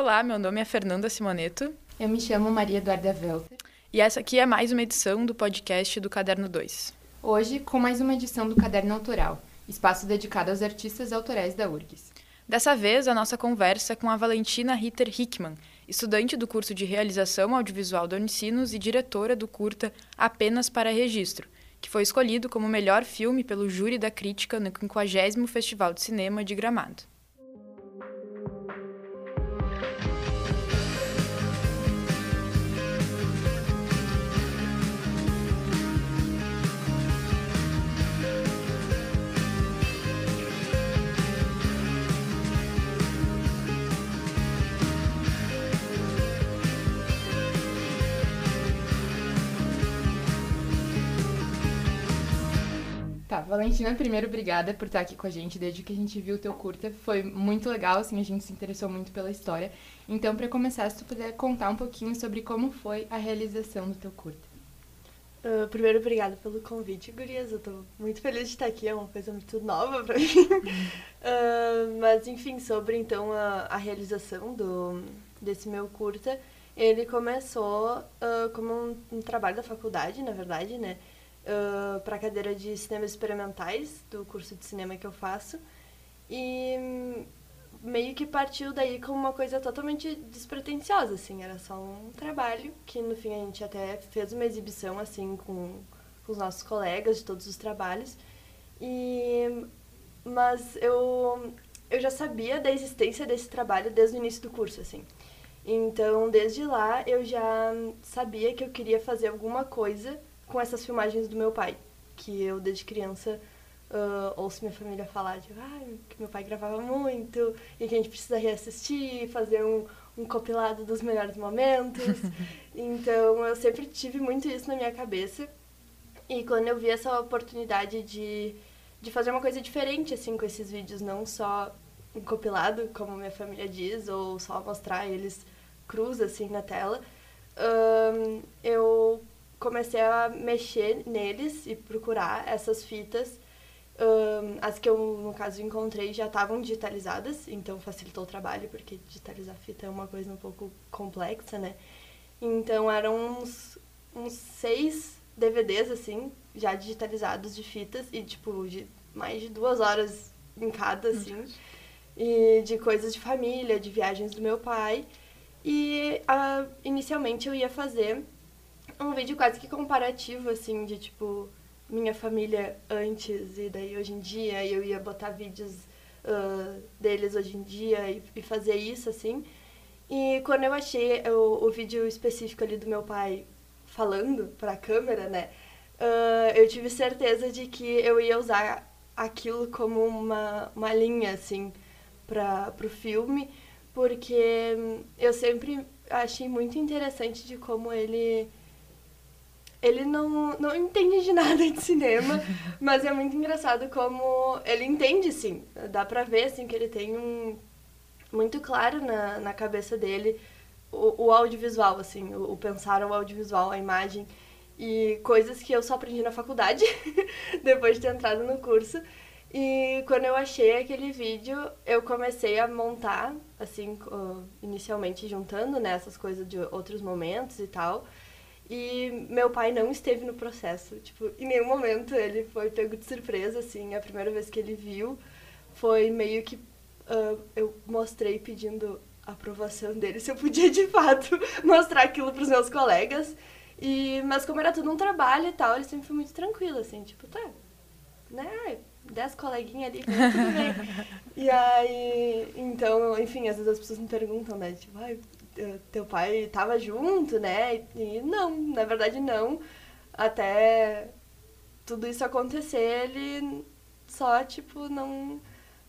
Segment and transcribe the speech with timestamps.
[0.00, 1.74] Olá, meu nome é Fernanda Simoneto.
[1.98, 3.58] Eu me chamo Maria Eduarda Welter.
[3.92, 6.94] E essa aqui é mais uma edição do podcast do Caderno 2.
[7.22, 12.12] Hoje, com mais uma edição do Caderno Autoral, espaço dedicado aos artistas autorais da URGS.
[12.48, 15.54] Dessa vez, a nossa conversa é com a Valentina Ritter Hickman,
[15.86, 21.46] estudante do curso de Realização Audiovisual da Unicinos e diretora do curta Apenas para Registro,
[21.78, 26.42] que foi escolhido como melhor filme pelo júri da crítica no 50º Festival de Cinema
[26.42, 27.02] de Gramado.
[29.80, 30.19] thank you
[53.30, 56.34] Tá, Valentina, primeiro, obrigada por estar aqui com a gente desde que a gente viu
[56.34, 56.90] o teu curta.
[56.90, 59.70] Foi muito legal, assim, a gente se interessou muito pela história.
[60.08, 63.94] Então, para começar, se tu puder contar um pouquinho sobre como foi a realização do
[63.94, 64.48] teu curta.
[65.44, 67.52] Uh, primeiro, obrigada pelo convite, Gurias.
[67.52, 70.24] Eu tô muito feliz de estar aqui, é uma coisa muito nova pra mim.
[70.26, 75.04] uh, mas, enfim, sobre então a, a realização do,
[75.40, 76.36] desse meu curta,
[76.76, 80.98] ele começou uh, como um, um trabalho da faculdade, na verdade, né?
[81.50, 85.58] Uh, para a cadeira de cinemas experimentais do curso de cinema que eu faço.
[86.28, 87.26] E
[87.82, 93.00] meio que partiu daí como uma coisa totalmente despretensiosa, assim, era só um trabalho que
[93.00, 95.80] no fim a gente até fez uma exibição assim com,
[96.24, 98.16] com os nossos colegas de todos os trabalhos.
[98.80, 99.66] E
[100.24, 101.52] mas eu
[101.90, 105.04] eu já sabia da existência desse trabalho desde o início do curso, assim.
[105.64, 111.28] Então, desde lá eu já sabia que eu queria fazer alguma coisa com essas filmagens
[111.28, 111.76] do meu pai,
[112.16, 113.40] que eu desde criança
[113.90, 117.98] uh, ouço minha família falar de ah, que meu pai gravava muito e que a
[117.98, 119.86] gente precisa reassistir, fazer um,
[120.18, 122.02] um compilado dos melhores momentos.
[122.74, 125.48] então eu sempre tive muito isso na minha cabeça.
[126.28, 128.54] E quando eu vi essa oportunidade de,
[129.00, 131.74] de fazer uma coisa diferente assim com esses vídeos, não só
[132.14, 135.44] um compilado, como minha família diz, ou só mostrar eles
[135.86, 137.00] cruz assim na tela,
[137.56, 139.20] um, eu
[139.60, 143.38] comecei a mexer neles e procurar essas fitas.
[144.00, 148.98] Um, as que eu, no caso, encontrei já estavam digitalizadas, então facilitou o trabalho, porque
[149.06, 151.76] digitalizar fita é uma coisa um pouco complexa, né?
[152.40, 153.78] Então eram uns,
[154.16, 160.32] uns seis DVDs, assim, já digitalizados de fitas, e tipo, de mais de duas horas
[160.56, 161.44] em cada, assim.
[162.16, 165.06] E de coisas de família, de viagens do meu pai.
[165.62, 168.24] E uh, inicialmente eu ia fazer
[169.00, 171.48] um vídeo quase que comparativo, assim, de tipo,
[171.88, 175.72] minha família antes e daí hoje em dia, e eu ia botar vídeos
[176.24, 179.44] uh, deles hoje em dia e, e, fazer isso, assim.
[180.08, 183.46] E quando eu achei o, o vídeo específico ali do meu pai
[183.86, 185.50] falando pra câmera, né,
[185.98, 191.72] uh, eu tive certeza de que eu ia usar aquilo como uma, uma linha, assim,
[192.26, 193.50] pra, pro filme,
[193.94, 194.76] porque
[195.18, 198.48] eu sempre achei muito interessante de como ele
[199.82, 202.40] ele não, não entende de nada de cinema,
[202.80, 205.64] mas é muito engraçado como ele entende, sim.
[205.90, 207.58] Dá pra ver, assim, que ele tem um...
[208.32, 210.40] Muito claro na, na cabeça dele
[210.92, 214.26] o, o audiovisual, assim, o, o pensar o audiovisual, a imagem.
[214.78, 216.84] E coisas que eu só aprendi na faculdade,
[217.62, 219.00] depois de ter entrado no curso.
[219.52, 223.98] E quando eu achei aquele vídeo, eu comecei a montar, assim,
[224.62, 228.06] inicialmente juntando, né, essas coisas de outros momentos e tal.
[228.70, 230.94] E meu pai não esteve no processo.
[231.00, 233.96] Tipo, em nenhum momento ele foi pego de surpresa, assim.
[233.96, 235.18] A primeira vez que ele viu
[235.74, 241.38] foi meio que uh, eu mostrei pedindo a aprovação dele se eu podia de fato
[241.64, 243.34] mostrar aquilo para os meus colegas.
[243.80, 247.02] E, mas como era tudo um trabalho e tal, ele sempre foi muito tranquilo, assim,
[247.02, 247.50] tipo, tá,
[248.30, 248.78] né,
[249.10, 251.04] dez coleguinhas ali, tudo bem.
[251.44, 255.18] e aí, então, enfim, às vezes as pessoas me perguntam, né, tipo, ai,
[255.92, 257.86] teu pai estava junto, né?
[257.94, 259.60] E não, na verdade não.
[260.12, 261.08] Até
[261.86, 263.64] tudo isso acontecer, ele
[264.06, 265.40] só, tipo, não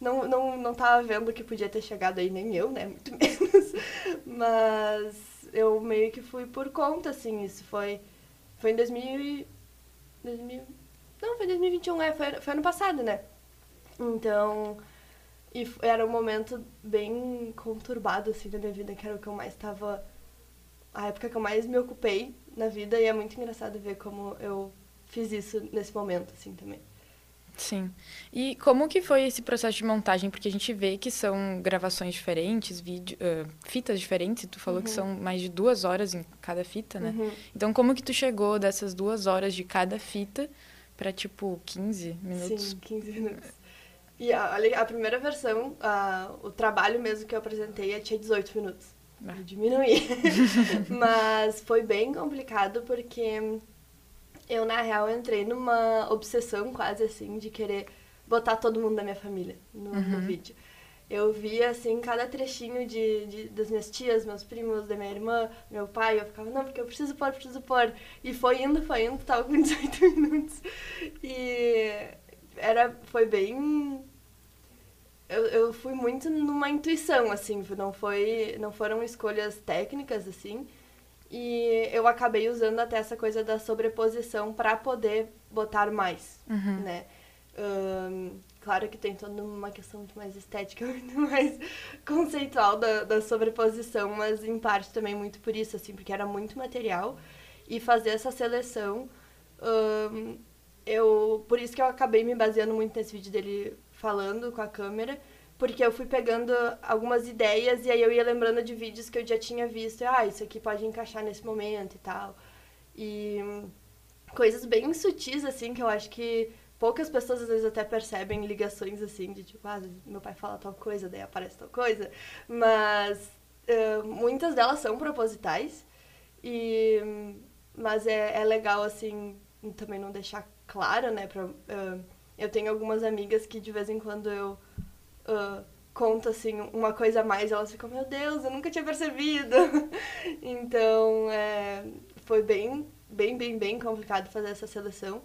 [0.01, 2.87] não, não, não tava vendo que podia ter chegado aí, nem eu, né?
[2.89, 3.73] Muito menos.
[4.25, 7.43] Mas eu meio que fui por conta, assim.
[7.43, 8.01] Isso foi,
[8.57, 9.45] foi em 2000,
[10.23, 10.63] 2000...
[11.21, 12.11] Não, foi 2021, é.
[12.13, 13.21] Foi, foi ano passado, né?
[13.99, 14.77] Então,
[15.53, 19.33] e era um momento bem conturbado, assim, da minha vida, que era o que eu
[19.33, 20.03] mais estava...
[20.93, 24.35] A época que eu mais me ocupei na vida, e é muito engraçado ver como
[24.39, 24.71] eu
[25.05, 26.79] fiz isso nesse momento, assim, também.
[27.57, 27.91] Sim.
[28.33, 30.29] E como que foi esse processo de montagem?
[30.29, 34.47] Porque a gente vê que são gravações diferentes, vídeo, uh, fitas diferentes.
[34.49, 34.83] Tu falou uhum.
[34.83, 37.13] que são mais de duas horas em cada fita, né?
[37.17, 37.31] Uhum.
[37.55, 40.49] Então, como que tu chegou dessas duas horas de cada fita
[40.97, 42.69] para tipo 15 minutos?
[42.69, 43.49] Sim, 15 minutos.
[44.21, 48.93] E a, a primeira versão, a, o trabalho mesmo que eu apresentei, tinha 18 minutos.
[49.27, 49.33] Ah.
[49.43, 50.07] Diminuí.
[50.87, 53.59] Mas foi bem complicado porque
[54.47, 57.87] eu, na real, entrei numa obsessão quase assim de querer
[58.27, 60.09] botar todo mundo da minha família no, uhum.
[60.09, 60.55] no vídeo.
[61.09, 65.49] Eu via, assim, cada trechinho de, de, das minhas tias, meus primos, da minha irmã,
[65.71, 66.19] meu pai.
[66.19, 67.91] Eu ficava, não, porque eu preciso pôr, preciso pôr.
[68.23, 70.61] E foi indo, foi indo, tava com 18 minutos.
[71.23, 72.07] E
[72.55, 74.10] era, foi bem...
[75.31, 80.67] Eu, eu fui muito numa intuição, assim, não, foi, não foram escolhas técnicas, assim.
[81.29, 86.81] E eu acabei usando até essa coisa da sobreposição para poder botar mais, uhum.
[86.81, 87.05] né?
[87.57, 91.57] Um, claro que tem toda uma questão muito mais estética, muito mais
[92.05, 96.57] conceitual da, da sobreposição, mas em parte também muito por isso, assim, porque era muito
[96.57, 97.17] material.
[97.69, 99.09] E fazer essa seleção,
[100.11, 100.37] um,
[100.85, 104.67] eu, por isso que eu acabei me baseando muito nesse vídeo dele falando com a
[104.67, 105.21] câmera,
[105.59, 106.51] porque eu fui pegando
[106.81, 110.01] algumas ideias e aí eu ia lembrando de vídeos que eu já tinha visto.
[110.03, 112.35] Ah, isso aqui pode encaixar nesse momento e tal.
[112.95, 113.39] E
[114.35, 119.03] coisas bem sutis, assim, que eu acho que poucas pessoas às vezes até percebem ligações,
[119.03, 122.09] assim, de tipo, ah, meu pai fala tal coisa, daí aparece tal coisa.
[122.47, 123.29] Mas
[123.69, 125.85] uh, muitas delas são propositais.
[126.43, 126.99] E,
[127.77, 129.39] mas é, é legal, assim,
[129.77, 131.27] também não deixar claro, né?
[131.27, 132.03] Pra, uh,
[132.41, 134.57] eu tenho algumas amigas que de vez em quando eu
[135.27, 139.55] uh, conta assim uma coisa a mais, elas ficam, meu Deus, eu nunca tinha percebido.
[140.41, 141.83] então, é,
[142.25, 145.21] foi bem, bem, bem, bem complicado fazer essa seleção.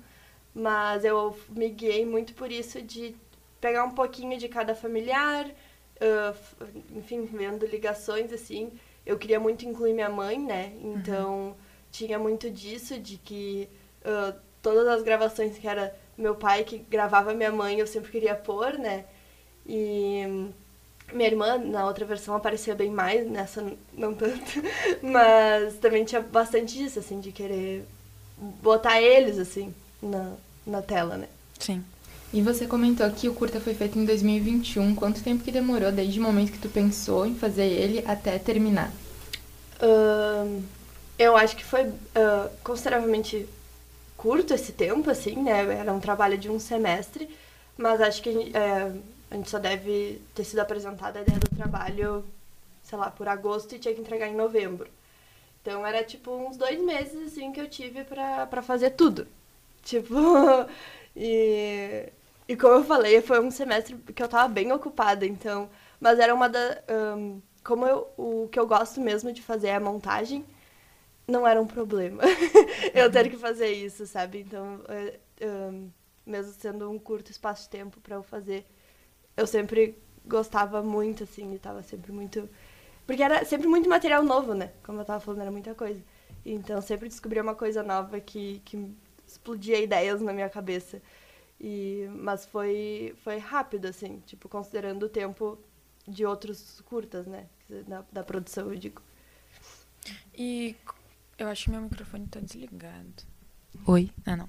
[0.54, 3.16] Mas eu me guiei muito por isso de
[3.60, 8.72] pegar um pouquinho de cada familiar, uh, enfim, vendo ligações assim.
[9.04, 10.74] Eu queria muito incluir minha mãe, né?
[10.82, 11.54] Então, uhum.
[11.90, 13.68] tinha muito disso, de que
[14.02, 18.34] uh, todas as gravações que era meu pai que gravava minha mãe, eu sempre queria
[18.34, 19.04] pôr, né?
[19.64, 20.50] E
[21.12, 24.42] minha irmã, na outra versão, aparecia bem mais, nessa não tanto.
[25.00, 27.86] Mas também tinha bastante disso, assim, de querer
[28.60, 29.72] botar eles, assim,
[30.02, 30.32] na,
[30.66, 31.28] na tela, né?
[31.60, 31.84] Sim.
[32.32, 34.96] E você comentou que o curta foi feito em 2021.
[34.96, 38.92] Quanto tempo que demorou desde o momento que tu pensou em fazer ele até terminar?
[39.80, 40.60] Uh,
[41.16, 43.48] eu acho que foi uh, consideravelmente
[44.16, 45.78] curto esse tempo, assim, né?
[45.80, 47.28] Era um trabalho de um semestre,
[47.76, 52.24] mas acho que uh, a gente só deve ter sido apresentada a ideia do trabalho,
[52.82, 54.88] sei lá, por agosto e tinha que entregar em novembro.
[55.62, 59.26] Então era tipo uns dois meses assim que eu tive pra fazer tudo.
[59.82, 60.14] Tipo.
[61.14, 62.08] e,
[62.48, 65.68] e como eu falei, foi um semestre que eu tava bem ocupada, então.
[66.00, 66.82] Mas era uma da.
[67.16, 70.44] Um, como eu, o que eu gosto mesmo de fazer é a montagem,
[71.26, 72.22] não era um problema
[72.94, 74.40] eu ter que fazer isso, sabe?
[74.40, 74.80] Então,
[75.72, 75.90] um,
[76.24, 78.66] mesmo sendo um curto espaço de tempo para eu fazer,
[79.36, 82.48] eu sempre gostava muito, assim, e tava sempre muito.
[83.06, 84.72] Porque era sempre muito material novo, né?
[84.82, 86.02] Como eu tava falando, era muita coisa.
[86.44, 88.92] Então sempre descobria uma coisa nova que, que
[89.26, 91.00] explodia ideias na minha cabeça.
[91.60, 95.58] E, mas foi, foi rápido, assim, tipo, considerando o tempo
[96.06, 97.46] de outros curtas, né?
[97.86, 99.02] Da, da produção, eu digo.
[100.36, 100.76] E
[101.38, 103.22] eu acho que meu microfone tá desligado.
[103.86, 104.10] Oi?
[104.24, 104.48] Ah, não.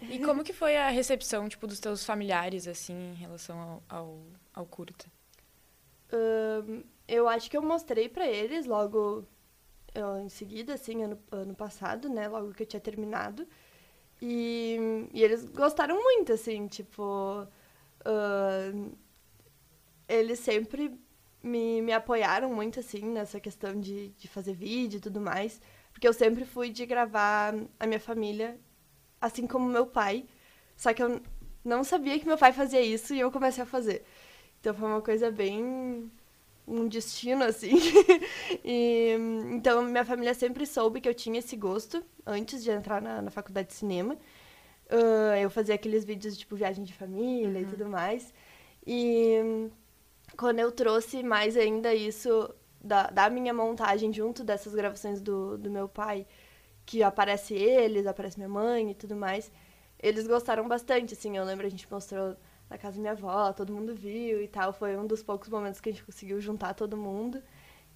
[0.00, 4.22] E como que foi a recepção, tipo, dos teus familiares, assim, em relação ao, ao,
[4.54, 5.06] ao curta?
[6.12, 9.26] Um, eu acho que eu mostrei para eles logo
[9.94, 12.28] eu, em seguida, assim, ano, ano passado, né?
[12.28, 13.46] Logo que eu tinha terminado.
[14.20, 14.76] E,
[15.12, 17.46] e eles gostaram muito, assim, tipo...
[18.02, 18.92] Uh,
[20.08, 20.96] eles sempre
[21.42, 25.60] me, me apoiaram muito, assim, nessa questão de, de fazer vídeo e tudo mais.
[25.96, 28.60] Porque eu sempre fui de gravar a minha família
[29.18, 30.26] assim como meu pai.
[30.76, 31.22] Só que eu
[31.64, 34.04] não sabia que meu pai fazia isso e eu comecei a fazer.
[34.60, 36.12] Então foi uma coisa bem
[36.68, 37.76] um destino assim.
[38.62, 39.16] e,
[39.54, 43.30] então minha família sempre soube que eu tinha esse gosto antes de entrar na, na
[43.30, 44.18] faculdade de cinema.
[44.90, 47.66] Uh, eu fazia aqueles vídeos tipo viagem de família uhum.
[47.66, 48.34] e tudo mais.
[48.86, 49.70] E
[50.36, 55.70] quando eu trouxe mais ainda isso da, da minha montagem junto dessas gravações do, do
[55.70, 56.26] meu pai,
[56.84, 59.50] que aparece eles, aparece minha mãe e tudo mais.
[60.02, 62.36] Eles gostaram bastante, assim, eu lembro a gente mostrou
[62.68, 64.72] na casa da minha avó, todo mundo viu e tal.
[64.72, 67.42] Foi um dos poucos momentos que a gente conseguiu juntar todo mundo.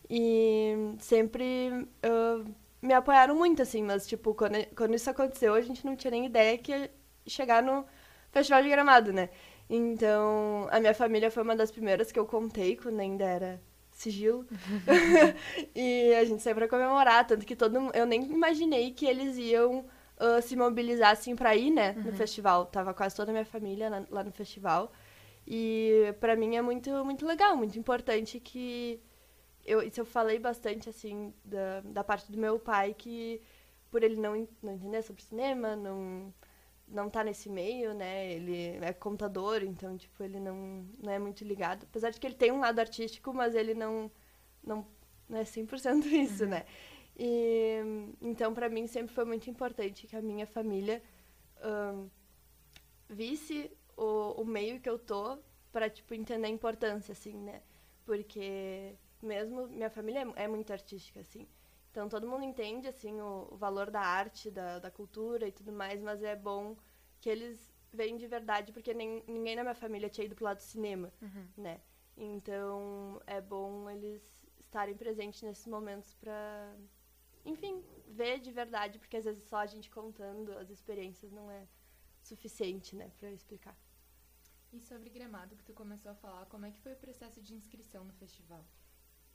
[0.08, 5.84] E sempre uh, me apoiaram muito, assim, mas, tipo, quando, quando isso aconteceu, a gente
[5.86, 6.90] não tinha nem ideia que ia
[7.26, 7.84] chegar no,
[8.32, 9.28] Festival de Gramado, né?
[9.68, 13.60] Então, a minha família foi uma das primeiras que eu contei quando ainda era
[14.00, 14.46] sigilo.
[15.74, 19.80] e a gente saiu pra comemorar, tanto que todo eu nem imaginei que eles iam
[19.80, 22.16] uh, se mobilizar assim pra ir, né, no uhum.
[22.16, 22.66] festival.
[22.66, 24.92] Tava quase toda a minha família na, lá no festival.
[25.46, 29.00] E para mim é muito muito legal, muito importante que
[29.64, 33.40] eu isso eu falei bastante assim da, da parte do meu pai que
[33.90, 36.32] por ele não não entender sobre cinema, não
[36.90, 38.32] não tá nesse meio, né?
[38.32, 41.84] Ele é contador, então, tipo, ele não, não é muito ligado.
[41.84, 44.10] Apesar de que ele tem um lado artístico, mas ele não,
[44.62, 44.86] não,
[45.28, 46.50] não é 100% isso, uhum.
[46.50, 46.64] né?
[47.16, 47.78] E,
[48.20, 51.02] então, para mim, sempre foi muito importante que a minha família
[51.62, 52.08] um,
[53.08, 55.38] visse o, o meio que eu tô
[55.72, 57.62] para tipo, entender a importância, assim, né?
[58.04, 61.46] Porque mesmo minha família é, é muito artística, assim.
[61.90, 65.72] Então todo mundo entende assim o, o valor da arte, da, da, cultura e tudo
[65.72, 66.76] mais, mas é bom
[67.20, 70.58] que eles veem de verdade, porque nem, ninguém na minha família tinha ido pro lado
[70.58, 71.48] do cinema, uhum.
[71.56, 71.80] né?
[72.16, 74.22] Então é bom eles
[74.60, 76.76] estarem presentes nesses momentos para,
[77.44, 81.66] enfim, ver de verdade, porque às vezes só a gente contando as experiências não é
[82.22, 83.76] suficiente, né, para explicar.
[84.72, 87.54] E sobre Gramado, que tu começou a falar, como é que foi o processo de
[87.54, 88.64] inscrição no festival?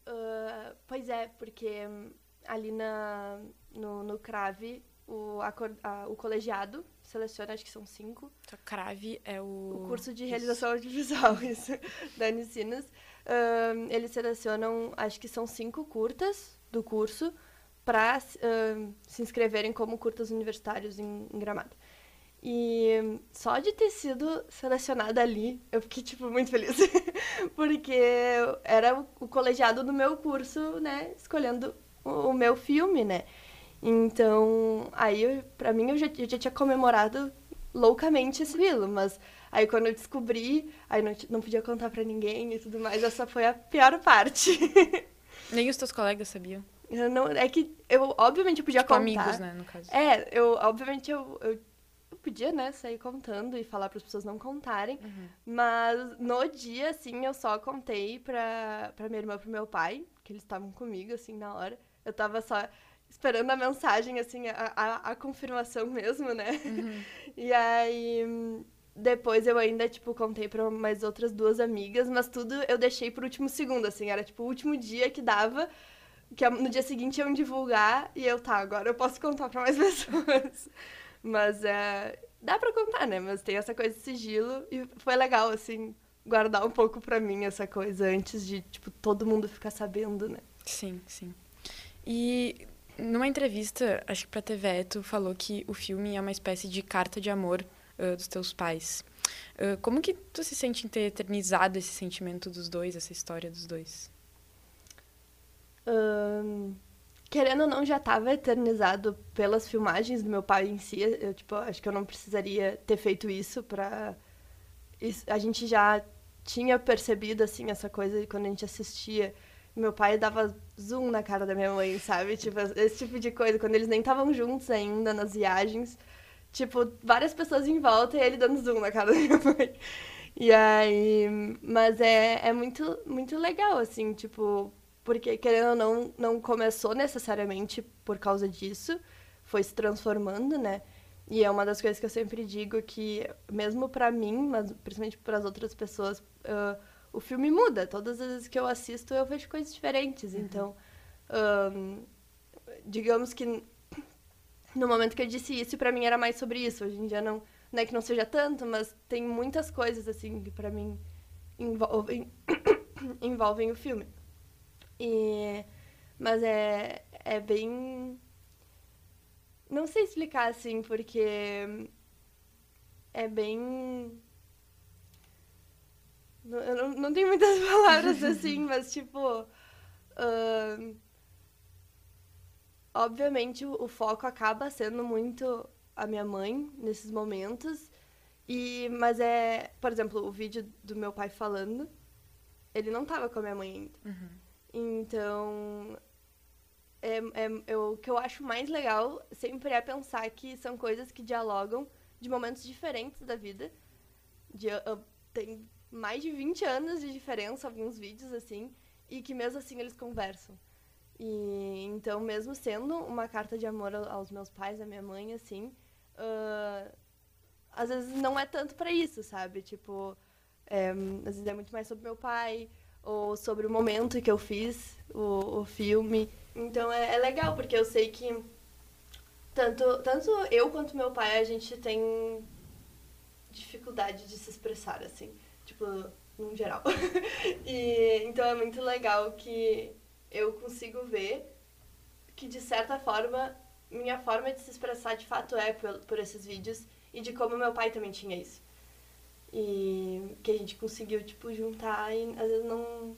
[0.07, 1.87] Uh, pois é, porque
[2.47, 3.39] ali na,
[3.73, 8.31] no, no CRAVE, o, a, a, o colegiado seleciona, acho que são cinco.
[8.45, 9.83] Então, CRAVE é o...
[9.83, 10.87] O curso de realização isso.
[10.87, 11.71] audiovisual, isso,
[12.17, 12.85] da Unicinos.
[13.25, 17.33] Um, eles selecionam, acho que são cinco curtas do curso
[17.83, 18.19] para
[18.77, 21.75] um, se inscreverem como curtas universitários em, em Gramado.
[22.47, 26.77] E só de ter sido selecionada ali, eu fiquei, tipo, muito feliz.
[27.55, 27.99] Porque
[28.63, 31.73] era o colegiado do meu curso, né, escolhendo
[32.05, 33.23] o, meu filme, né?
[33.81, 37.31] Então, aí, pra mim, eu já, eu já tinha comemorado
[37.73, 39.19] loucamente esse vilo, mas
[39.51, 43.27] aí quando eu descobri, aí não, não podia contar pra ninguém e tudo mais, essa
[43.27, 44.57] foi a pior parte.
[45.51, 46.63] Nem os teus colegas sabiam?
[46.89, 49.21] Eu não, é que eu, obviamente, eu podia tipo contar.
[49.21, 49.93] amigos, né, no caso.
[49.93, 51.59] É, eu, obviamente, eu, eu,
[52.11, 55.27] eu podia, né, sair contando e falar para as pessoas não contarem, uhum.
[55.45, 60.05] mas no dia, assim, eu só contei pra, pra minha irmã e pro meu pai,
[60.23, 61.77] que eles estavam comigo, assim, na hora.
[62.05, 62.55] Eu tava só
[63.09, 66.51] esperando a mensagem, assim, a, a, a confirmação mesmo, né?
[66.63, 67.03] Uhum.
[67.37, 68.23] E aí,
[68.95, 73.25] depois eu ainda, tipo, contei pra mais outras duas amigas, mas tudo eu deixei pro
[73.25, 75.67] último segundo, assim, era, tipo, o último dia que dava,
[76.33, 79.75] que no dia seguinte iam divulgar, e eu, tá, agora eu posso contar pra mais
[79.77, 80.69] pessoas.
[81.21, 83.19] mas, é, dá pra contar, né?
[83.19, 85.93] Mas tem essa coisa de sigilo, e foi legal, assim,
[86.25, 90.39] guardar um pouco pra mim essa coisa, antes de, tipo, todo mundo ficar sabendo, né?
[90.65, 91.33] Sim, sim.
[92.05, 96.67] E numa entrevista, acho que pra TV, tu falou que o filme é uma espécie
[96.67, 97.65] de carta de amor
[97.99, 99.03] uh, dos teus pais.
[99.55, 103.49] Uh, como que tu se sente em ter eternizado esse sentimento dos dois, essa história
[103.49, 104.11] dos dois?
[105.87, 106.75] Um,
[107.29, 111.01] querendo ou não, já estava eternizado pelas filmagens do meu pai em si.
[111.01, 113.65] Eu, tipo, acho que eu não precisaria ter feito isso.
[115.01, 116.03] Isso, a gente já
[116.43, 119.33] tinha percebido, assim, essa coisa quando a gente assistia
[119.75, 122.37] meu pai dava zoom na cara da minha mãe, sabe?
[122.37, 125.97] Tipo, esse tipo de coisa, quando eles nem estavam juntos ainda nas viagens.
[126.51, 129.73] Tipo, várias pessoas em volta e ele dando zoom na cara da minha mãe.
[130.35, 131.27] E aí.
[131.61, 134.71] Mas é, é muito, muito legal, assim, tipo.
[135.03, 138.99] Porque, querendo ou não, não começou necessariamente por causa disso.
[139.43, 140.81] Foi se transformando, né?
[141.29, 145.17] E é uma das coisas que eu sempre digo que, mesmo para mim, mas principalmente
[145.17, 146.19] para as outras pessoas.
[146.19, 146.77] Uh,
[147.15, 147.87] o filme muda.
[147.87, 150.33] Todas as vezes que eu assisto, eu vejo coisas diferentes.
[150.33, 150.39] Uhum.
[150.41, 150.75] Então,
[152.85, 153.63] digamos que
[154.75, 156.83] no momento que eu disse isso, para mim era mais sobre isso.
[156.83, 157.41] Hoje em dia não,
[157.71, 160.99] não é que não seja tanto, mas tem muitas coisas assim que para mim
[161.57, 162.31] envolvem,
[163.21, 164.05] envolvem o filme.
[164.99, 165.63] E,
[166.19, 168.19] mas é, é bem.
[169.69, 171.89] Não sei explicar assim, porque
[173.13, 174.21] é bem
[176.49, 179.41] eu não, não tenho muitas palavras assim, mas tipo.
[180.17, 180.95] Uh,
[182.93, 187.91] obviamente o, o, foco acaba sendo muito a minha mãe nesses momentos.
[188.47, 191.89] E, mas é, por exemplo, o vídeo do meu pai falando,
[192.73, 193.99] ele não tava com a minha mãe ainda.
[194.05, 194.29] Uhum.
[194.73, 195.97] Então,
[197.01, 201.11] é, é, eu, o que eu acho mais legal sempre é pensar que são coisas
[201.11, 201.87] que dialogam
[202.21, 203.71] de momentos diferentes da vida.
[204.53, 208.73] De, uh, tem mais de 20 anos de diferença, alguns vídeos assim,
[209.09, 210.57] e que mesmo assim eles conversam.
[211.19, 215.71] E então, mesmo sendo uma carta de amor aos meus pais, à minha mãe, assim,
[216.17, 216.91] uh,
[217.71, 219.61] às vezes não é tanto para isso, sabe?
[219.61, 220.17] Tipo,
[220.67, 222.69] é, às vezes é muito mais sobre meu pai,
[223.03, 226.29] ou sobre o momento que eu fiz o, o filme.
[226.55, 228.43] Então é, é legal, porque eu sei que
[229.53, 232.43] tanto, tanto eu quanto meu pai, a gente tem
[233.51, 235.33] dificuldade de se expressar, assim.
[235.65, 235.85] Tipo,
[236.37, 236.83] num geral.
[237.65, 239.91] e, então é muito legal que
[240.31, 241.55] eu consigo ver
[242.35, 243.55] que, de certa forma,
[243.89, 247.57] minha forma de se expressar de fato é por, por esses vídeos e de como
[247.57, 248.61] meu pai também tinha isso.
[249.53, 253.15] E que a gente conseguiu, tipo, juntar e às vezes não.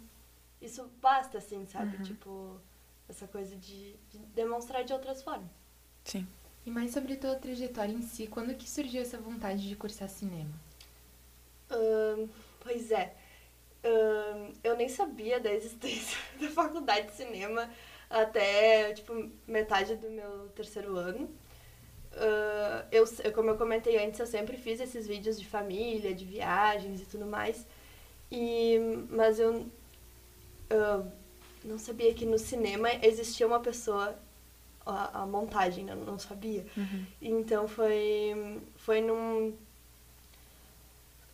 [0.61, 1.97] Isso basta, assim, sabe?
[1.97, 2.03] Uhum.
[2.03, 2.61] Tipo,
[3.09, 5.49] essa coisa de, de, demonstrar de outras formas.
[6.03, 6.27] Sim.
[6.65, 10.53] E mais sobre tua trajetória em si, quando que surgiu essa vontade de cursar cinema?
[12.61, 13.13] Pois é.
[14.63, 17.69] Eu nem sabia da existência da faculdade de cinema
[18.09, 21.29] até, tipo, metade do meu terceiro ano.
[22.13, 27.01] Uh, eu, como eu comentei antes, eu sempre fiz esses vídeos de família, de viagens
[27.01, 27.65] e tudo mais.
[28.31, 29.67] E, mas eu
[30.71, 31.11] uh,
[31.63, 34.17] não sabia que no cinema existia uma pessoa,
[34.85, 35.95] a, a montagem, né?
[35.95, 36.65] não sabia.
[36.75, 37.05] Uhum.
[37.21, 39.53] Então foi, foi num.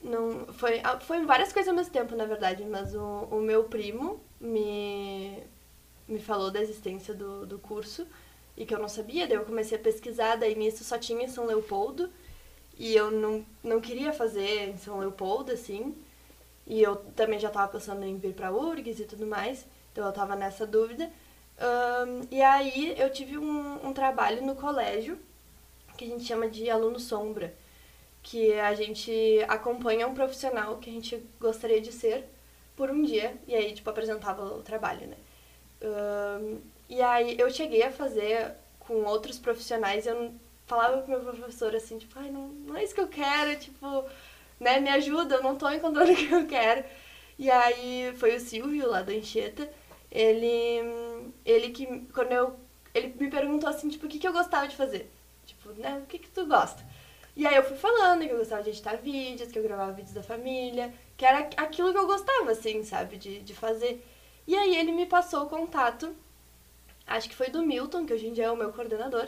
[0.03, 3.63] Num foi, ah, foi várias coisas ao mesmo tempo, na verdade, mas o, o meu
[3.63, 5.41] primo me,
[6.07, 8.05] me falou da existência do, do curso
[8.55, 11.27] e que eu não sabia, daí eu comecei a pesquisar, daí nisso só tinha em
[11.27, 12.09] São Leopoldo,
[12.77, 15.95] e eu não, não queria fazer em São Leopoldo, assim,
[16.65, 20.09] e eu também já estava pensando em vir para URGS e tudo mais, então eu
[20.09, 21.11] estava nessa dúvida.
[21.59, 25.19] Um, e aí eu tive um, um trabalho no colégio,
[25.97, 27.53] que a gente chama de aluno sombra,
[28.23, 29.11] que a gente
[29.49, 32.25] acompanha um profissional que a gente gostaria de ser
[32.75, 35.17] por um dia, e aí, tipo, apresentava o trabalho, né?
[35.81, 40.33] Um, e aí eu cheguei a fazer com outros profissionais, eu
[40.65, 44.05] falava pro meu professor assim, tipo, ai, não, não é isso que eu quero, tipo,
[44.59, 46.83] né, me ajuda, eu não tô encontrando o que eu quero.
[47.37, 49.69] E aí foi o Silvio lá da Encheta,
[50.11, 52.55] ele, ele que, quando eu,
[52.93, 55.11] ele me perguntou assim, tipo, o que, que eu gostava de fazer?
[55.45, 56.83] Tipo, né, o que que tu gosta?
[57.35, 60.13] E aí eu fui falando que eu gostava de editar vídeos, que eu gravava vídeos
[60.13, 64.05] da família, que era aquilo que eu gostava, assim, sabe, de, de fazer.
[64.45, 66.15] E aí ele me passou o contato
[67.07, 69.27] acho que foi do Milton, que hoje em dia é o meu coordenador,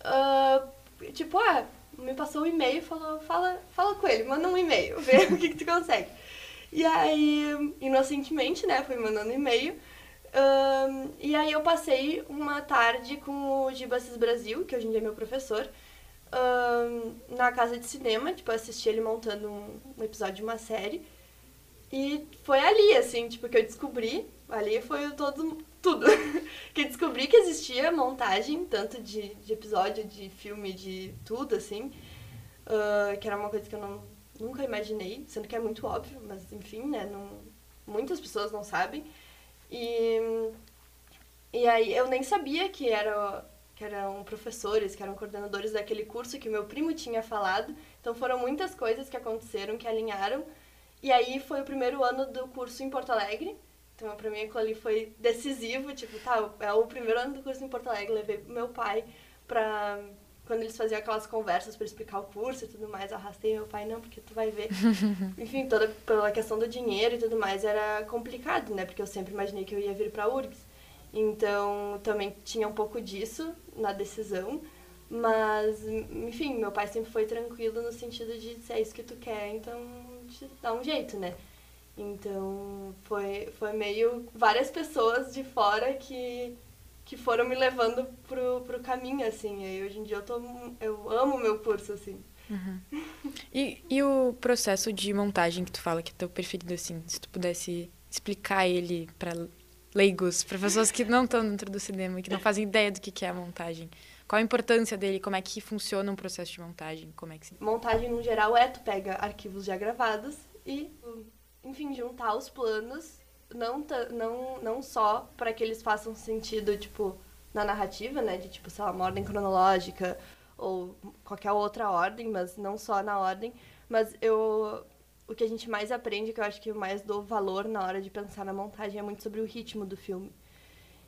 [0.00, 1.66] uh, tipo, ah,
[1.98, 5.50] me passou um e-mail falou, fala, fala com ele, manda um e-mail, vê o que,
[5.50, 6.08] que tu consegue.
[6.72, 9.74] E aí, inocentemente, né, fui mandando e-mail.
[10.26, 14.98] Uh, e aí eu passei uma tarde com o Gibassis Brasil, que hoje em dia
[14.98, 15.66] é meu professor,
[16.32, 21.06] uh, na casa de cinema, tipo, assisti ele montando um, um episódio de uma série.
[21.92, 26.06] E foi ali, assim, tipo, que eu descobri, ali foi todo, tudo.
[26.74, 31.92] que descobri que existia montagem, tanto de, de episódio, de filme, de tudo, assim.
[32.66, 34.02] Uh, que era uma coisa que eu não,
[34.40, 37.06] nunca imaginei, sendo que é muito óbvio, mas enfim, né?
[37.06, 37.28] Não,
[37.86, 39.04] muitas pessoas não sabem.
[39.70, 40.18] E,
[41.52, 43.44] e aí eu nem sabia que, era,
[43.76, 47.72] que eram professores, que eram coordenadores daquele curso que meu primo tinha falado.
[48.00, 50.44] Então foram muitas coisas que aconteceram, que alinharam.
[51.02, 53.56] E aí foi o primeiro ano do curso em Porto Alegre,
[53.96, 55.94] então, pra mim, aquilo ali foi decisivo.
[55.94, 58.14] Tipo, tá, é o primeiro ano do curso em Porto Alegre.
[58.14, 59.04] Levei meu pai
[59.48, 59.98] pra.
[60.46, 63.84] Quando eles faziam aquelas conversas para explicar o curso e tudo mais, arrastei meu pai,
[63.84, 64.68] não, porque tu vai ver.
[65.36, 68.84] Enfim, toda pela questão do dinheiro e tudo mais era complicado, né?
[68.84, 70.64] Porque eu sempre imaginei que eu ia vir pra URGS.
[71.12, 74.60] Então, também tinha um pouco disso na decisão.
[75.08, 79.14] Mas, enfim, meu pai sempre foi tranquilo no sentido de se é isso que tu
[79.16, 79.80] quer, então
[80.28, 81.34] te dá um jeito, né?
[81.96, 86.54] Então foi, foi meio várias pessoas de fora que,
[87.04, 89.64] que foram me levando pro, pro caminho, assim.
[89.64, 90.42] E hoje em dia eu, tô,
[90.80, 92.20] eu amo meu curso, assim.
[92.50, 92.80] Uhum.
[93.52, 97.20] E, e o processo de montagem que tu fala que é teu preferido, assim, se
[97.20, 99.32] tu pudesse explicar ele para
[99.96, 103.24] leigos, para pessoas que não estão dentro do cinema, que não fazem ideia do que
[103.24, 103.88] é a montagem.
[104.28, 105.18] Qual a importância dele?
[105.18, 107.12] Como é que funciona um processo de montagem?
[107.16, 107.54] Como é que se...
[107.60, 110.92] Montagem, no geral, é tu pega arquivos já gravados e
[111.64, 113.20] enfim, juntar os planos,
[113.52, 117.18] não, não, não só para que eles façam sentido, tipo,
[117.52, 120.18] na narrativa, né, de, tipo, sei lá, uma ordem cronológica
[120.56, 123.52] ou qualquer outra ordem, mas não só na ordem,
[123.88, 124.86] mas eu
[125.28, 127.84] o que a gente mais aprende, que eu acho que eu mais dou valor na
[127.84, 130.32] hora de pensar na montagem é muito sobre o ritmo do filme.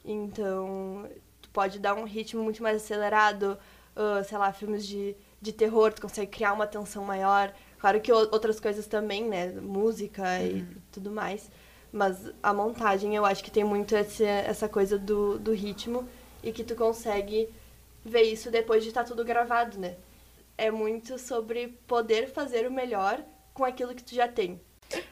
[0.05, 1.09] Então,
[1.41, 3.59] tu pode dar um ritmo muito mais acelerado,
[3.97, 8.13] uh, sei lá, filmes de, de terror, tu consegue criar uma tensão maior, Claro que
[8.13, 9.53] outras coisas também, né?
[9.53, 10.47] Música uhum.
[10.47, 11.49] e tudo mais.
[11.93, 16.05] Mas a montagem eu acho que tem muito esse, essa coisa do, do ritmo
[16.43, 17.49] e que tu consegue
[18.05, 19.95] ver isso depois de estar tá tudo gravado, né?
[20.59, 23.25] é muito sobre poder fazer o melhor
[23.59, 24.61] com aquilo que tu já tem.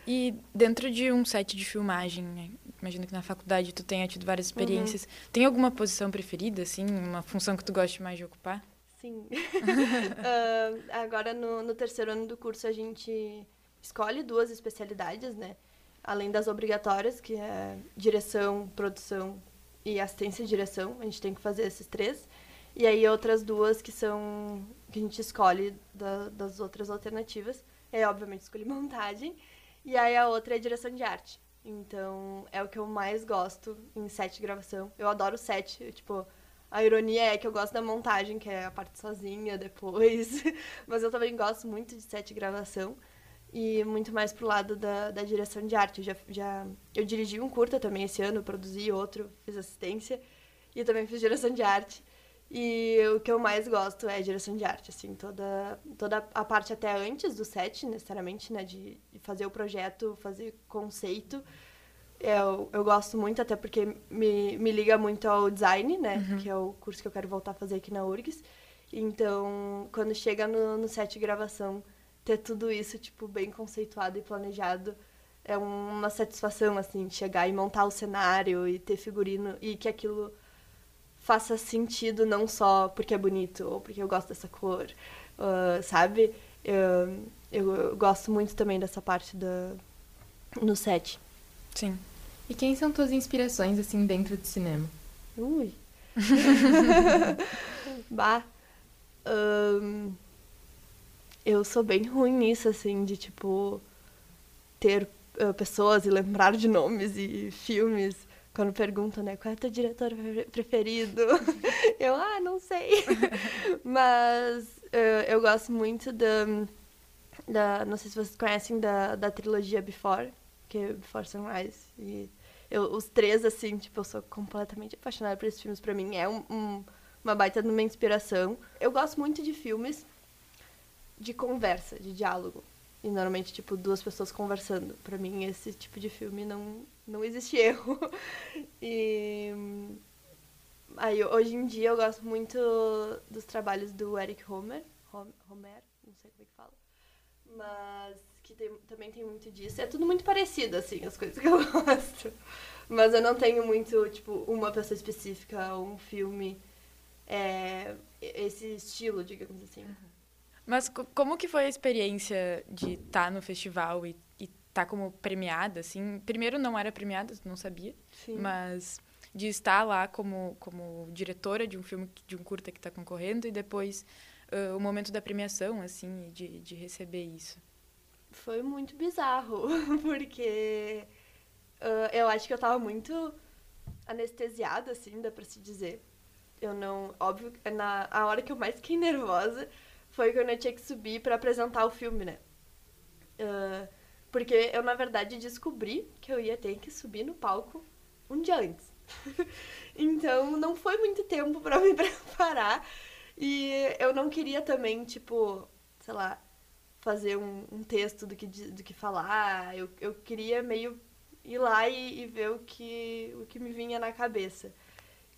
[0.06, 2.50] E dentro de um set de filmagem, né?
[2.80, 5.02] imagino que na faculdade tu tenha tido várias experiências.
[5.02, 5.08] Uhum.
[5.32, 8.64] Tem alguma posição preferida, assim, uma função que tu goste mais de ocupar?
[9.00, 9.26] Sim.
[9.32, 13.44] uh, agora no, no terceiro ano do curso a gente
[13.82, 15.56] escolhe duas especialidades, né?
[16.04, 19.42] Além das obrigatórias, que é direção, produção
[19.84, 22.28] e assistência de direção, a gente tem que fazer esses três.
[22.76, 27.64] E aí outras duas que são que a gente escolhe da, das outras alternativas.
[27.92, 29.36] É obviamente escolhi montagem.
[29.84, 31.40] E aí a outra é direção de arte.
[31.64, 34.92] Então é o que eu mais gosto em set de gravação.
[34.98, 36.26] Eu adoro set, tipo,
[36.70, 40.42] a ironia é que eu gosto da montagem, que é a parte sozinha depois.
[40.86, 42.96] Mas eu também gosto muito de set de gravação.
[43.52, 45.98] E muito mais pro lado da, da direção de arte.
[45.98, 50.20] Eu, já, já, eu dirigi um curta também esse ano, produzi outro, fiz assistência.
[50.74, 52.04] E também fiz direção de arte.
[52.50, 56.72] E o que eu mais gosto é direção de arte, assim, toda, toda a parte
[56.72, 61.42] até antes do set, necessariamente, né, de, de fazer o projeto, fazer conceito.
[62.20, 66.38] Eu, eu gosto muito, até porque me, me liga muito ao design, né, uhum.
[66.38, 68.42] que é o curso que eu quero voltar a fazer aqui na URGS.
[68.92, 71.82] Então, quando chega no, no set de gravação,
[72.24, 74.96] ter tudo isso, tipo, bem conceituado e planejado,
[75.44, 80.32] é uma satisfação, assim, chegar e montar o cenário e ter figurino e que aquilo
[81.26, 84.86] faça sentido não só porque é bonito ou porque eu gosto dessa cor,
[85.36, 86.32] uh, sabe?
[86.64, 87.18] Eu,
[87.50, 89.72] eu, eu, gosto muito também dessa parte da,
[90.62, 91.18] no set.
[91.74, 91.98] Sim.
[92.48, 94.88] E quem são tuas inspirações, assim, dentro do cinema?
[95.36, 95.74] Ui.
[98.08, 98.44] bah.
[99.26, 100.12] Um,
[101.44, 103.80] eu sou bem ruim nisso, assim, de, tipo,
[104.78, 105.08] ter
[105.40, 108.14] uh, pessoas e lembrar de nomes e filmes
[108.56, 110.12] quando perguntam, né, qual é o teu diretor
[110.50, 111.20] preferido?
[112.00, 113.04] eu, ah, não sei.
[113.84, 116.46] Mas uh, eu gosto muito da,
[117.46, 117.84] da.
[117.84, 120.32] Não sei se vocês conhecem da, da trilogia Before,
[120.70, 121.80] que é Before Sunrise.
[121.98, 122.30] E
[122.70, 125.78] eu, os três, assim, tipo, eu sou completamente apaixonada por esses filmes.
[125.78, 126.84] Pra mim é um, um,
[127.22, 128.56] uma baita de uma inspiração.
[128.80, 130.06] Eu gosto muito de filmes
[131.18, 132.64] de conversa, de diálogo.
[133.06, 134.94] E normalmente, tipo, duas pessoas conversando.
[135.04, 137.98] Pra mim, esse tipo de filme não, não existe erro.
[138.82, 139.52] E
[140.96, 142.58] aí, hoje em dia eu gosto muito
[143.30, 146.72] dos trabalhos do Eric Homer, Homer, não sei como é que fala,
[147.56, 149.80] mas que tem, também tem muito disso.
[149.80, 152.32] É tudo muito parecido, assim, as coisas que eu gosto.
[152.88, 156.60] Mas eu não tenho muito, tipo, uma pessoa específica ou um filme,
[157.26, 159.84] é, esse estilo, digamos assim.
[160.66, 164.16] Mas como que foi a experiência de estar tá no festival e
[164.76, 166.20] tá como premiada, assim.
[166.26, 167.94] Primeiro não era premiada, não sabia.
[168.12, 168.36] Sim.
[168.36, 169.00] Mas
[169.34, 173.46] de estar lá como, como diretora de um filme, de um curta que está concorrendo,
[173.46, 174.04] e depois
[174.52, 177.58] uh, o momento da premiação, assim, de, de receber isso.
[178.30, 179.66] Foi muito bizarro,
[180.02, 181.04] porque
[181.80, 183.32] uh, eu acho que eu estava muito
[184.06, 186.02] anestesiada, assim, dá pra se dizer.
[186.60, 187.14] Eu não.
[187.18, 189.68] Óbvio, na, a hora que eu mais fiquei nervosa
[190.16, 192.38] foi quando eu tinha que subir para apresentar o filme, né?
[193.38, 193.86] Uh,
[194.32, 197.84] porque eu, na verdade, descobri que eu ia ter que subir no palco
[198.30, 198.90] um dia antes.
[199.94, 202.84] então, não foi muito tempo para me preparar.
[203.36, 205.68] E eu não queria também, tipo,
[206.00, 206.42] sei lá,
[207.00, 209.76] fazer um, um texto do que, do que falar.
[209.76, 210.98] Eu, eu queria meio
[211.44, 214.72] ir lá e, e, ver o que, o que me vinha na cabeça.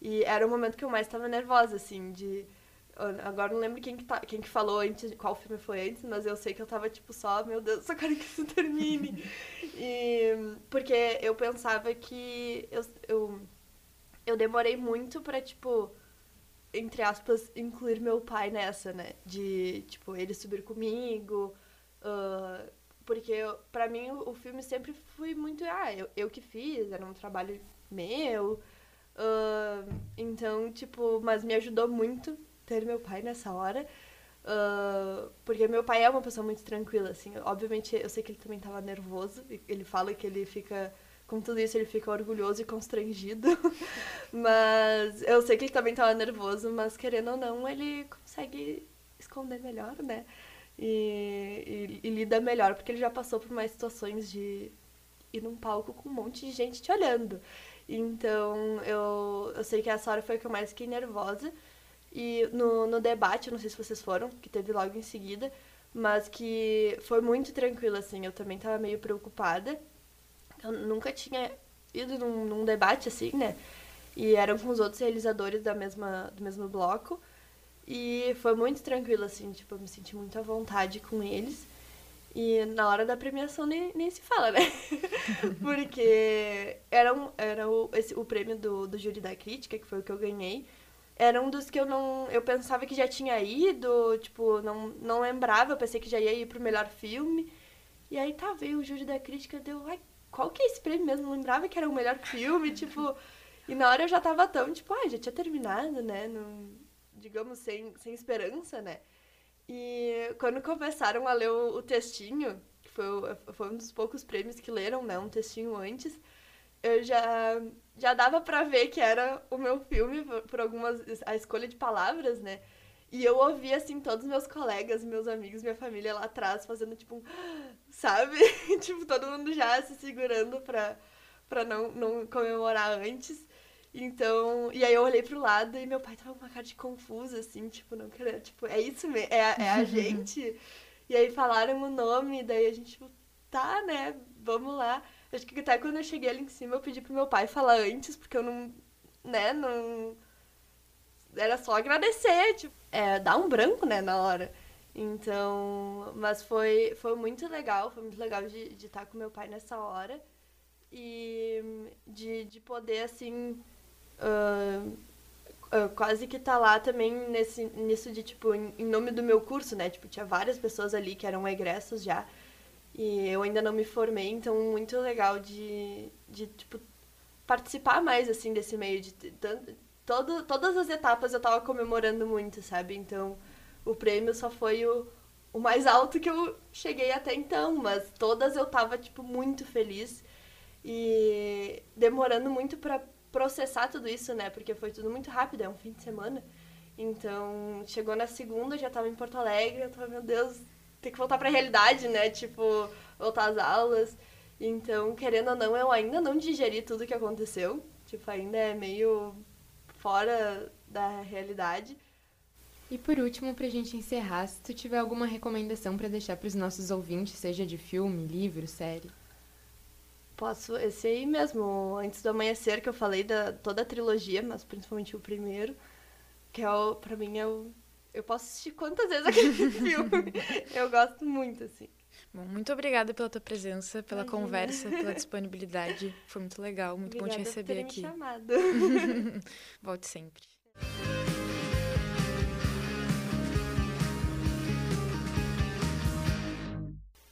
[0.01, 2.47] E era o momento que eu mais estava nervosa, assim, de
[3.23, 6.27] Agora não lembro quem que, tá, quem que falou antes, qual filme foi antes, mas
[6.27, 9.23] eu sei que eu tava tipo só, meu Deus, só quero que isso termine.
[9.77, 13.41] e, porque eu pensava que eu, eu,
[14.27, 15.93] eu demorei muito pra, tipo,
[16.75, 19.13] entre aspas, incluir meu pai nessa, né?
[19.25, 21.55] De, tipo, ele subir comigo.
[22.03, 22.69] Uh,
[23.07, 23.35] porque
[23.71, 27.15] pra mim o, o, filme sempre foi muito, ah, eu, eu que fiz, era um
[27.15, 28.55] trabalho meu.
[29.15, 32.37] Uh, então, tipo, mas me ajudou muito
[32.69, 33.87] ter meu pai nessa hora.
[34.45, 37.33] Uh, porque meu pai é uma pessoa muito tranquila, assim.
[37.45, 39.45] Obviamente, eu sei que ele também estava nervoso.
[39.67, 40.93] Ele fala que ele fica.
[41.27, 43.49] Com tudo isso, ele fica orgulhoso e constrangido.
[44.33, 49.61] mas eu sei que ele também estava nervoso, mas querendo ou não, ele consegue esconder
[49.61, 50.25] melhor, né?
[50.79, 54.73] E, e, e, lida melhor, porque ele já passou por mais situações de
[55.33, 57.41] ir num palco com um monte de gente te olhando.
[57.89, 61.53] Então, eu, eu sei que essa hora foi que eu mais fiquei nervosa.
[62.13, 65.53] E no, no debate, não sei se vocês foram, que teve logo em seguida,
[65.95, 68.25] mas que foi muito tranquilo, assim.
[68.25, 69.79] Eu também tava meio preocupada.
[70.63, 71.51] Eu nunca tinha
[71.93, 73.57] ido num, num debate assim, né?
[74.17, 77.21] E eram com os outros realizadores da mesma, do mesmo bloco.
[77.87, 81.67] E foi muito tranquilo, assim, tipo, eu me senti muito à vontade com eles.
[82.35, 84.61] E na hora da premiação nem, nem se fala, né?
[85.63, 90.01] Porque era, um, era o, esse, o prêmio do, do júri da crítica, que foi
[90.01, 90.67] o que eu ganhei.
[91.19, 92.29] Era um dos que eu não.
[92.31, 96.33] Eu pensava que já tinha ido, tipo, não, não lembrava, eu pensei que já ia
[96.33, 97.53] ir pro melhor filme.
[98.11, 100.01] E aí tá, veio o júri da crítica, deu, ai,
[100.31, 101.27] qual que é esse prêmio mesmo?
[101.27, 103.17] Não lembrava que era o melhor filme, tipo.
[103.69, 106.29] E na hora eu já tava tão, tipo, ai, já tinha terminado, né?
[106.29, 106.71] Não,
[107.15, 109.01] digamos, sem, sem esperança, né?
[109.69, 113.05] E quando começaram a ler o, o textinho, que foi,
[113.53, 116.19] foi um dos poucos prêmios que leram, né, um textinho antes,
[116.83, 117.61] eu já,
[117.99, 121.01] já dava pra ver que era o meu filme por, algumas...
[121.27, 122.61] a escolha de palavras, né?
[123.11, 126.95] E eu ouvia, assim, todos os meus colegas, meus amigos, minha família lá atrás fazendo,
[126.95, 127.23] tipo, um...
[127.91, 128.37] sabe?
[128.81, 130.97] tipo, todo mundo já se segurando pra,
[131.49, 133.47] pra não, não comemorar antes.
[133.93, 136.75] Então, e aí eu olhei pro lado e meu pai tava com uma cara de
[136.75, 140.57] confuso, assim, tipo, não querendo, tipo, é isso mesmo, é, é a gente.
[141.09, 143.11] e aí falaram o nome, daí a gente, tipo,
[143.51, 145.03] tá, né, vamos lá.
[145.33, 147.79] Acho que até quando eu cheguei ali em cima eu pedi pro meu pai falar
[147.79, 148.73] antes, porque eu não,
[149.25, 150.17] né, não...
[151.37, 154.53] Era só agradecer, tipo, é, dar um branco, né, na hora.
[154.95, 159.47] Então, mas foi, foi muito legal, foi muito legal de, de estar com meu pai
[159.47, 160.21] nessa hora
[160.91, 161.63] e
[162.07, 163.63] de, de poder, assim,
[164.19, 169.23] uh, uh, quase que tá lá também nesse, nisso de, tipo, em, em, nome do
[169.23, 169.89] meu curso, né?
[169.91, 172.27] Tipo, tinha várias pessoas ali que eram egressos já.
[172.99, 176.81] E eu ainda não me formei, então muito legal de, de tipo,
[177.47, 179.01] participar mais, assim, desse meio.
[179.01, 179.31] De, de,
[180.05, 182.97] todo, todas as etapas eu tava comemorando muito, sabe?
[182.97, 183.39] Então,
[183.85, 185.07] o prêmio só foi o,
[185.53, 190.25] o mais alto que eu cheguei até então, mas todas eu tava, tipo, muito feliz
[190.85, 194.51] e demorando muito para processar tudo isso, né?
[194.51, 196.45] Porque foi tudo muito rápido, é um fim de semana.
[196.99, 200.61] Então, chegou na segunda, já tava em Porto Alegre, eu tava, meu Deus,
[201.01, 202.31] tem que voltar pra realidade, né?
[202.31, 204.17] Tipo, voltar às aulas.
[204.61, 207.85] Então, querendo ou não, eu ainda não digeri tudo que aconteceu.
[208.07, 209.35] Tipo, ainda é meio
[209.99, 211.97] fora da realidade.
[212.91, 216.55] E por último, pra gente encerrar, se tu tiver alguma recomendação para deixar para os
[216.55, 219.11] nossos ouvintes, seja de filme, livro, série.
[220.35, 224.65] Posso, esse aí mesmo, Antes do Amanhecer, que eu falei da toda a trilogia, mas
[224.65, 225.77] principalmente o primeiro,
[226.53, 227.71] que é o, pra mim é o.
[228.19, 230.33] Eu posso assistir quantas vezes aquele filme.
[230.75, 231.89] Eu gosto muito, assim.
[232.35, 234.43] Bom, muito obrigada pela tua presença, pela Imagina.
[234.43, 236.13] conversa, pela disponibilidade.
[236.27, 238.01] Foi muito legal, muito obrigada bom te receber por aqui.
[238.01, 238.55] chamado.
[239.81, 240.43] Volte sempre.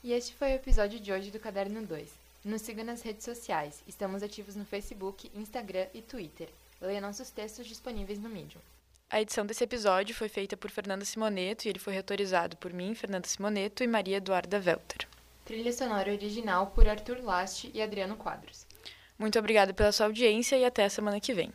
[0.05, 2.09] E este foi o episódio de hoje do Caderno 2.
[2.45, 3.83] Nos siga nas redes sociais.
[3.89, 6.49] Estamos ativos no Facebook, Instagram e Twitter.
[6.81, 8.61] Leia nossos textos disponíveis no Medium.
[9.09, 12.93] A edição desse episódio foi feita por Fernanda Simoneto e ele foi retorizado por mim,
[12.93, 15.07] Fernanda Simoneto e Maria Eduarda Welter.
[15.45, 18.67] Trilha sonora original por Arthur Last e Adriano Quadros.
[19.17, 21.53] Muito obrigada pela sua audiência e até a semana que vem.